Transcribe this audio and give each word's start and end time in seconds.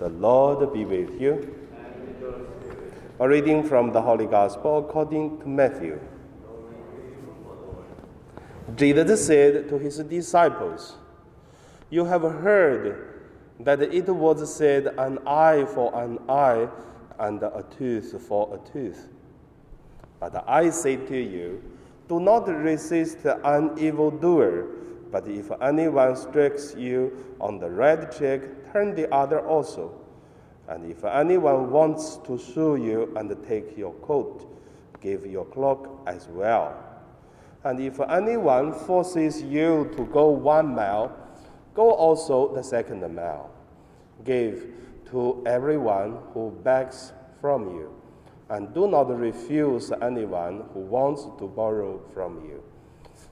The 0.00 0.08
Lord 0.08 0.72
be 0.72 0.86
with 0.86 1.20
you. 1.20 1.54
A 3.20 3.28
reading 3.28 3.62
from 3.62 3.92
the 3.92 4.00
Holy 4.00 4.24
Gospel 4.24 4.78
according 4.78 5.40
to 5.40 5.46
Matthew. 5.46 6.00
Jesus 8.76 9.26
said 9.26 9.68
to 9.68 9.78
his 9.78 9.98
disciples, 9.98 10.96
You 11.90 12.06
have 12.06 12.22
heard 12.22 13.20
that 13.60 13.82
it 13.82 14.08
was 14.08 14.54
said, 14.54 14.86
An 14.96 15.18
eye 15.26 15.66
for 15.66 15.94
an 15.94 16.18
eye 16.30 16.66
and 17.18 17.42
a 17.42 17.62
tooth 17.76 18.22
for 18.26 18.58
a 18.58 18.72
tooth. 18.72 19.06
But 20.18 20.48
I 20.48 20.70
say 20.70 20.96
to 20.96 21.16
you, 21.16 21.62
do 22.08 22.20
not 22.20 22.48
resist 22.48 23.18
an 23.24 23.78
evildoer, 23.78 24.66
but 25.10 25.26
if 25.26 25.50
anyone 25.60 26.16
strikes 26.16 26.74
you 26.76 27.34
on 27.40 27.58
the 27.58 27.68
right 27.68 28.10
cheek, 28.10 28.72
turn 28.72 28.94
the 28.94 29.12
other 29.12 29.40
also. 29.46 30.00
And 30.68 30.90
if 30.90 31.04
anyone 31.04 31.70
wants 31.70 32.18
to 32.26 32.38
sue 32.38 32.76
you 32.76 33.12
and 33.16 33.34
take 33.46 33.76
your 33.76 33.92
coat, 33.94 34.46
give 35.00 35.26
your 35.26 35.44
cloak 35.46 36.00
as 36.06 36.28
well. 36.28 36.76
And 37.64 37.80
if 37.80 38.00
anyone 38.00 38.72
forces 38.72 39.42
you 39.42 39.90
to 39.96 40.04
go 40.06 40.28
one 40.28 40.74
mile, 40.74 41.16
go 41.74 41.90
also 41.90 42.54
the 42.54 42.62
second 42.62 43.00
mile. 43.14 43.50
Give 44.24 44.66
to 45.10 45.42
everyone 45.44 46.18
who 46.32 46.52
begs 46.62 47.12
from 47.40 47.74
you, 47.74 47.92
and 48.48 48.72
do 48.72 48.86
not 48.86 49.10
refuse 49.18 49.90
anyone 50.00 50.64
who 50.72 50.80
wants 50.80 51.24
to 51.38 51.48
borrow 51.48 52.00
from 52.14 52.44
you. 52.44 52.62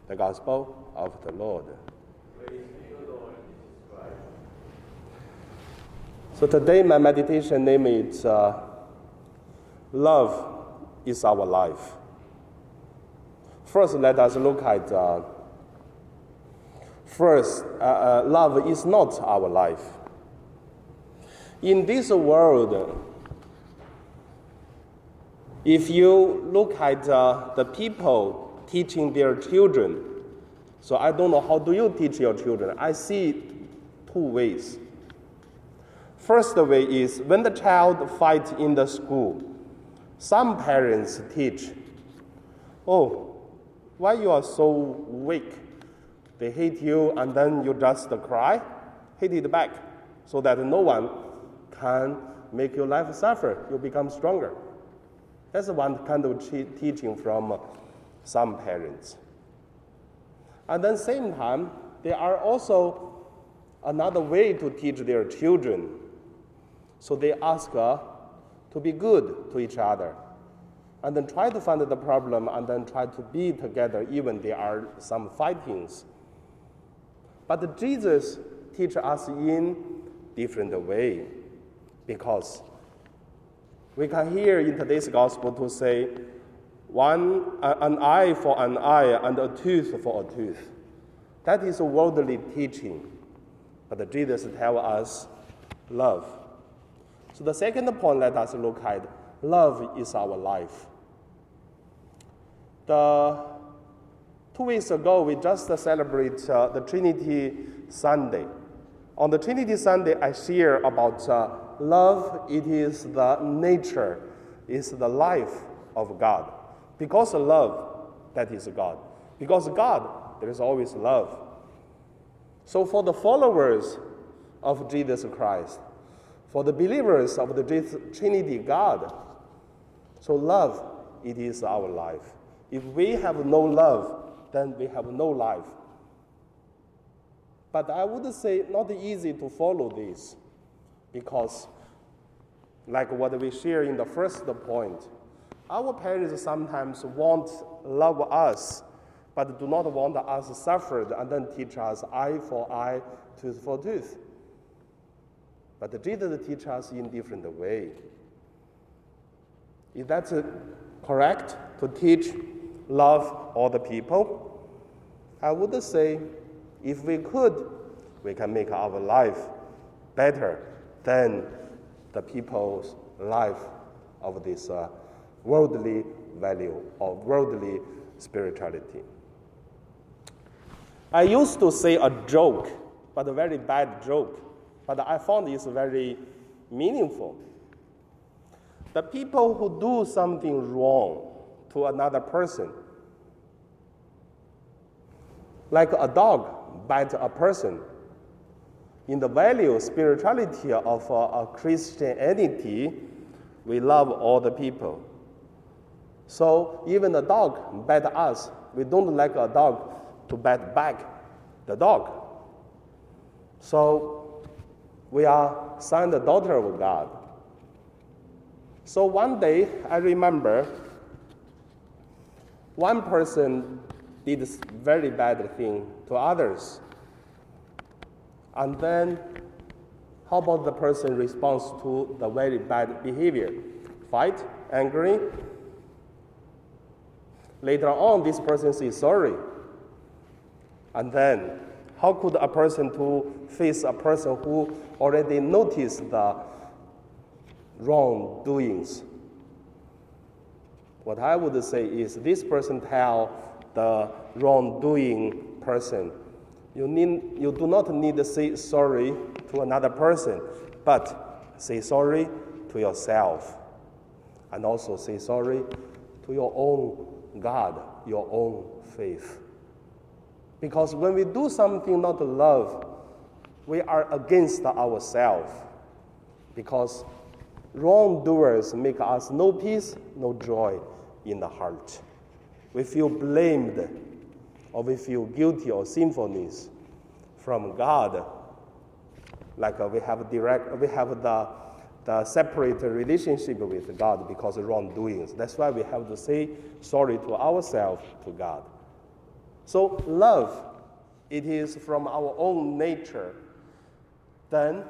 The 0.08 0.16
Gospel 0.16 0.90
of 0.96 1.12
the 1.22 1.32
Lord. 1.32 1.66
So 6.32 6.46
today 6.46 6.82
my 6.82 6.96
meditation 6.96 7.64
name 7.64 7.86
is 7.86 8.24
uh, 8.24 8.58
Love 9.92 10.64
is 11.04 11.24
Our 11.24 11.44
Life. 11.44 11.92
First, 13.66 13.96
let 13.96 14.18
us 14.18 14.34
look 14.36 14.62
at 14.62 14.90
uh, 14.90 15.20
first, 17.04 17.64
uh, 17.78 17.82
uh, 17.82 18.22
love 18.26 18.66
is 18.66 18.86
not 18.86 19.20
our 19.20 19.46
life. 19.46 19.82
In 21.60 21.84
this 21.84 22.08
world, 22.08 22.98
if 25.66 25.90
you 25.90 26.48
look 26.50 26.80
at 26.80 27.06
uh, 27.10 27.50
the 27.56 27.66
people 27.66 28.47
teaching 28.68 29.12
their 29.12 29.34
children, 29.34 30.04
so 30.80 30.96
I 30.96 31.10
don't 31.10 31.30
know 31.30 31.40
how 31.40 31.58
do 31.58 31.72
you 31.72 31.94
teach 31.98 32.20
your 32.20 32.34
children. 32.34 32.76
I 32.78 32.92
see 32.92 33.42
two 34.12 34.20
ways. 34.20 34.78
First 36.16 36.56
way 36.56 36.82
is 36.82 37.20
when 37.22 37.42
the 37.42 37.50
child 37.50 38.10
fight 38.18 38.52
in 38.58 38.74
the 38.74 38.86
school, 38.86 39.42
some 40.18 40.62
parents 40.62 41.22
teach, 41.34 41.70
oh, 42.86 43.36
why 43.96 44.12
you 44.12 44.30
are 44.30 44.42
so 44.42 44.68
weak? 45.08 45.52
They 46.38 46.50
hit 46.50 46.80
you 46.80 47.12
and 47.12 47.34
then 47.34 47.64
you 47.64 47.74
just 47.74 48.10
cry, 48.22 48.60
hit 49.18 49.32
it 49.32 49.50
back, 49.50 49.70
so 50.26 50.40
that 50.42 50.58
no 50.58 50.80
one 50.80 51.08
can 51.72 52.16
make 52.52 52.76
your 52.76 52.86
life 52.86 53.12
suffer. 53.14 53.66
You 53.70 53.78
become 53.78 54.10
stronger. 54.10 54.54
That's 55.52 55.68
one 55.68 55.98
kind 56.06 56.24
of 56.24 56.38
teaching 56.78 57.16
from 57.16 57.58
some 58.28 58.58
parents. 58.58 59.16
And 60.68 60.84
then 60.84 60.96
same 60.98 61.32
time, 61.34 61.70
there 62.02 62.16
are 62.16 62.36
also 62.36 63.26
another 63.84 64.20
way 64.20 64.52
to 64.52 64.70
teach 64.70 64.98
their 64.98 65.24
children. 65.24 65.88
So 66.98 67.16
they 67.16 67.32
ask 67.40 67.74
uh, 67.74 67.98
to 68.72 68.80
be 68.80 68.92
good 68.92 69.50
to 69.52 69.58
each 69.58 69.78
other, 69.78 70.14
and 71.02 71.16
then 71.16 71.26
try 71.26 71.48
to 71.48 71.60
find 71.60 71.80
the 71.80 71.96
problem, 71.96 72.48
and 72.48 72.66
then 72.66 72.84
try 72.84 73.06
to 73.06 73.22
be 73.32 73.52
together 73.52 74.06
even 74.10 74.42
there 74.42 74.58
are 74.58 74.88
some 74.98 75.30
fightings. 75.30 76.04
But 77.46 77.78
Jesus 77.78 78.38
teach 78.76 78.96
us 78.96 79.28
in 79.28 79.74
different 80.36 80.78
way, 80.82 81.24
because 82.06 82.62
we 83.96 84.06
can 84.06 84.36
hear 84.36 84.60
in 84.60 84.76
today's 84.76 85.08
gospel 85.08 85.50
to 85.52 85.70
say, 85.70 86.08
one 86.88 87.52
an 87.62 87.98
eye 88.02 88.34
for 88.34 88.60
an 88.62 88.78
eye 88.78 89.28
and 89.28 89.38
a 89.38 89.48
tooth 89.48 90.02
for 90.02 90.24
a 90.24 90.34
tooth. 90.34 90.68
That 91.44 91.62
is 91.62 91.80
a 91.80 91.84
worldly 91.84 92.38
teaching. 92.54 93.10
But 93.88 94.10
Jesus 94.10 94.46
tell 94.58 94.78
us 94.78 95.26
love. 95.90 96.26
So 97.32 97.44
the 97.44 97.54
second 97.54 97.90
point 98.00 98.18
let 98.18 98.36
us 98.36 98.54
look 98.54 98.82
at 98.84 99.08
love 99.42 99.98
is 99.98 100.14
our 100.14 100.36
life. 100.36 100.86
The 102.86 103.44
two 104.56 104.64
weeks 104.64 104.90
ago 104.90 105.22
we 105.22 105.36
just 105.36 105.66
celebrate 105.78 106.48
uh, 106.48 106.68
the 106.68 106.80
Trinity 106.80 107.54
Sunday. 107.88 108.46
On 109.16 109.30
the 109.30 109.38
Trinity 109.38 109.76
Sunday, 109.76 110.14
I 110.14 110.32
share 110.32 110.76
about 110.82 111.28
uh, 111.28 111.50
love. 111.80 112.48
It 112.48 112.66
is 112.68 113.02
the 113.02 113.40
nature, 113.40 114.20
is 114.68 114.90
the 114.90 115.08
life 115.08 115.52
of 115.96 116.20
God. 116.20 116.52
Because 116.98 117.34
of 117.34 117.42
love, 117.42 118.08
that 118.34 118.52
is 118.52 118.68
God. 118.68 118.98
Because 119.38 119.68
God, 119.68 120.40
there 120.40 120.50
is 120.50 120.60
always 120.60 120.92
love. 120.94 121.38
So 122.64 122.84
for 122.84 123.02
the 123.02 123.12
followers 123.12 123.98
of 124.62 124.90
Jesus 124.90 125.24
Christ, 125.32 125.80
for 126.50 126.64
the 126.64 126.72
believers 126.72 127.38
of 127.38 127.54
the 127.54 127.62
Trinity 128.12 128.58
God, 128.58 129.12
so 130.20 130.34
love, 130.34 130.84
it 131.24 131.38
is 131.38 131.62
our 131.62 131.88
life. 131.88 132.34
If 132.70 132.84
we 132.84 133.12
have 133.12 133.44
no 133.46 133.60
love, 133.60 134.24
then 134.52 134.76
we 134.78 134.86
have 134.86 135.06
no 135.06 135.28
life. 135.28 135.64
But 137.72 137.90
I 137.90 138.04
would 138.04 138.32
say 138.34 138.64
not 138.70 138.90
easy 138.90 139.32
to 139.34 139.48
follow 139.48 139.90
this 139.90 140.36
because, 141.12 141.68
like 142.86 143.12
what 143.12 143.38
we 143.40 143.50
share 143.50 143.84
in 143.84 143.96
the 143.96 144.04
first 144.04 144.46
point, 144.66 145.00
our 145.70 145.92
parents 145.92 146.42
sometimes 146.42 147.04
want 147.04 147.50
love 147.84 148.20
us, 148.32 148.82
but 149.34 149.58
do 149.58 149.66
not 149.66 149.90
want 149.92 150.16
us 150.16 150.58
suffered 150.58 151.12
and 151.12 151.30
then 151.30 151.46
teach 151.56 151.76
us 151.76 152.04
eye 152.12 152.38
for 152.38 152.70
eye, 152.72 153.00
tooth 153.40 153.60
for 153.62 153.78
tooth. 153.82 154.16
But 155.80 156.02
Jesus 156.02 156.46
teach 156.46 156.66
us 156.66 156.90
in 156.90 157.08
different 157.10 157.48
way. 157.52 157.90
Is 159.94 160.06
that 160.06 160.32
correct 161.04 161.56
to 161.80 161.88
teach 161.88 162.28
love 162.88 163.52
all 163.54 163.70
the 163.70 163.78
people? 163.78 164.68
I 165.40 165.52
would 165.52 165.82
say 165.82 166.20
if 166.82 167.04
we 167.04 167.18
could, 167.18 167.70
we 168.22 168.34
can 168.34 168.52
make 168.52 168.70
our 168.70 168.98
life 168.98 169.38
better 170.16 170.66
than 171.04 171.44
the 172.12 172.22
people's 172.22 172.96
life 173.20 173.60
of 174.20 174.42
this 174.42 174.68
uh, 174.68 174.88
worldly 175.44 176.04
value 176.38 176.82
or 176.98 177.14
worldly 177.14 177.80
spirituality. 178.18 179.00
I 181.12 181.22
used 181.22 181.58
to 181.60 181.72
say 181.72 181.96
a 181.96 182.10
joke, 182.26 182.68
but 183.14 183.28
a 183.28 183.32
very 183.32 183.56
bad 183.58 184.02
joke, 184.04 184.40
but 184.86 185.00
I 185.00 185.18
found 185.18 185.48
it's 185.48 185.64
very 185.64 186.16
meaningful. 186.70 187.36
The 188.92 189.02
people 189.02 189.54
who 189.54 189.80
do 189.80 190.10
something 190.10 190.74
wrong 190.74 191.30
to 191.70 191.86
another 191.86 192.20
person, 192.20 192.70
like 195.70 195.92
a 195.92 196.08
dog 196.08 196.88
bite 196.88 197.12
a 197.14 197.28
person. 197.28 197.80
In 199.06 199.18
the 199.18 199.28
value, 199.28 199.78
spirituality 199.80 200.72
of 200.72 201.10
uh, 201.10 201.46
Christianity, 201.46 202.92
we 203.64 203.80
love 203.80 204.10
all 204.10 204.40
the 204.40 204.50
people. 204.50 205.02
So 206.28 206.84
even 206.86 207.14
a 207.14 207.22
dog 207.22 207.86
bite 207.86 208.04
us, 208.04 208.50
we 208.74 208.84
don't 208.84 209.16
like 209.16 209.34
a 209.34 209.48
dog 209.48 209.94
to 210.28 210.36
bite 210.36 210.74
back 210.74 211.04
the 211.66 211.74
dog. 211.74 212.10
So 213.60 214.44
we 215.10 215.24
are 215.24 215.74
son 215.78 216.14
and 216.14 216.24
daughter 216.24 216.54
of 216.56 216.78
God. 216.78 217.08
So 218.84 219.04
one 219.04 219.40
day, 219.40 219.68
I 219.88 219.96
remember 219.96 220.66
one 222.76 223.02
person 223.02 223.80
did 224.24 224.46
very 224.82 225.10
bad 225.10 225.56
thing 225.56 225.86
to 226.08 226.14
others. 226.14 226.80
And 228.54 228.78
then, 228.78 229.18
how 230.28 230.38
about 230.38 230.64
the 230.64 230.72
person 230.72 231.16
responds 231.16 231.64
to 231.82 232.16
the 232.18 232.28
very 232.28 232.58
bad 232.58 233.02
behavior? 233.02 233.50
Fight, 234.10 234.44
angry. 234.72 235.18
Later 237.62 237.88
on, 237.88 238.22
this 238.22 238.40
person 238.40 238.72
says 238.72 238.96
sorry. 238.96 239.34
And 240.94 241.12
then, 241.12 241.60
How 242.00 242.12
could 242.12 242.36
a 242.36 242.46
person 242.46 242.90
to 242.92 243.48
face 243.48 243.82
a 243.82 243.92
person 243.92 244.36
who 244.44 244.76
already 245.00 245.40
noticed 245.40 246.08
the 246.10 246.36
wrongdoings? 247.80 249.02
What 251.02 251.18
I 251.18 251.34
would 251.34 251.62
say 251.64 251.86
is 251.86 252.14
this 252.16 252.44
person 252.44 252.80
tell 252.80 253.32
the 253.74 254.10
wrongdoing 254.36 255.60
person, 255.60 256.12
you, 256.76 256.86
need, 256.86 257.38
you 257.38 257.50
do 257.50 257.66
not 257.66 257.92
need 257.92 258.16
to 258.16 258.24
say 258.24 258.54
sorry 258.54 259.12
to 259.52 259.62
another 259.62 259.90
person, 259.90 260.40
but 260.84 261.52
say 261.56 261.80
sorry 261.80 262.28
to 262.70 262.78
yourself. 262.78 263.56
And 264.52 264.64
also 264.64 264.96
say 264.96 265.18
sorry 265.18 265.62
to 266.26 266.32
your 266.32 266.52
own 266.54 267.17
God, 267.40 267.80
your 268.06 268.28
own 268.30 268.64
faith. 268.96 269.38
Because 270.60 270.94
when 270.94 271.14
we 271.14 271.24
do 271.24 271.48
something 271.48 272.00
not 272.00 272.18
to 272.18 272.24
love, 272.24 272.86
we 273.66 273.80
are 273.82 274.12
against 274.12 274.64
ourselves. 274.64 275.52
Because 276.54 277.04
wrongdoers 277.74 278.74
make 278.74 279.00
us 279.00 279.30
no 279.30 279.52
peace, 279.52 279.94
no 280.16 280.32
joy 280.32 280.78
in 281.24 281.38
the 281.38 281.48
heart. 281.48 282.00
We 282.72 282.82
feel 282.82 283.08
blamed 283.08 283.88
or 284.72 284.82
we 284.82 284.96
feel 284.96 285.26
guilty 285.26 285.70
or 285.70 285.86
sinfulness 285.86 286.70
from 287.36 287.76
God. 287.76 288.24
Like 289.56 289.80
uh, 289.80 289.88
we 289.88 290.00
have 290.00 290.30
direct, 290.30 290.76
we 290.78 290.88
have 290.88 291.22
the, 291.22 291.48
the 292.08 292.24
separate 292.24 292.80
relationship 292.80 293.58
with 293.58 293.98
God 293.98 294.26
because 294.26 294.56
of 294.56 294.64
wrongdoings. 294.64 295.34
That's 295.34 295.58
why 295.58 295.70
we 295.70 295.82
have 295.82 296.08
to 296.08 296.16
say 296.16 296.48
sorry 296.80 297.18
to 297.18 297.34
ourselves, 297.34 298.02
to 298.24 298.30
God. 298.30 298.62
So, 299.66 300.02
love, 300.06 300.58
it 301.28 301.44
is 301.44 301.76
from 301.76 302.08
our 302.08 302.34
own 302.38 302.78
nature. 302.78 303.34
Then, 304.48 304.84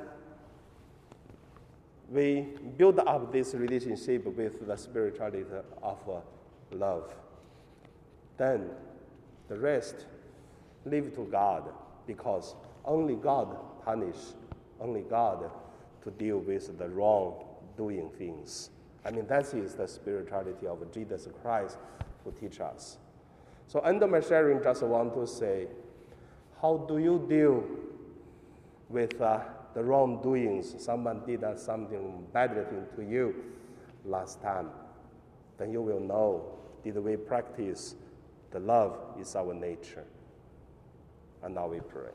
we 2.08 2.46
build 2.76 3.00
up 3.00 3.32
this 3.32 3.52
relationship 3.52 4.24
with 4.24 4.64
the 4.64 4.76
spirituality 4.76 5.42
of 5.82 5.98
uh, 6.08 6.20
love. 6.70 7.12
Then, 8.36 8.70
the 9.48 9.58
rest 9.58 10.06
leave 10.84 11.16
to 11.16 11.24
God 11.24 11.64
because 12.06 12.54
only 12.84 13.16
God 13.16 13.56
punish, 13.84 14.14
only 14.80 15.00
God 15.00 15.50
to 16.02 16.10
deal 16.10 16.38
with 16.38 16.78
the 16.78 16.88
wrong 16.88 17.44
doing 17.76 18.10
things. 18.18 18.70
I 19.04 19.10
mean, 19.10 19.26
that 19.28 19.54
is 19.54 19.74
the 19.74 19.86
spirituality 19.86 20.66
of 20.66 20.92
Jesus 20.92 21.28
Christ 21.42 21.78
who 22.24 22.32
teach 22.32 22.60
us. 22.60 22.98
So 23.66 23.80
under 23.84 24.06
my 24.06 24.20
sharing, 24.20 24.62
just 24.62 24.82
want 24.82 25.14
to 25.14 25.26
say, 25.26 25.68
how 26.60 26.78
do 26.88 26.98
you 26.98 27.24
deal 27.28 27.64
with 28.88 29.20
uh, 29.20 29.40
the 29.74 29.84
wrongdoings? 29.84 30.74
Someone 30.78 31.22
did 31.26 31.44
uh, 31.44 31.56
something 31.56 32.26
bad 32.32 32.54
thing 32.68 32.86
to 32.96 33.02
you 33.02 33.34
last 34.04 34.42
time. 34.42 34.70
Then 35.58 35.72
you 35.72 35.82
will 35.82 36.00
know, 36.00 36.58
did 36.82 36.96
we 36.96 37.16
practice 37.16 37.94
the 38.50 38.60
love 38.60 38.96
is 39.20 39.36
our 39.36 39.52
nature. 39.52 40.04
And 41.42 41.54
now 41.54 41.68
we 41.68 41.80
pray. 41.80 42.10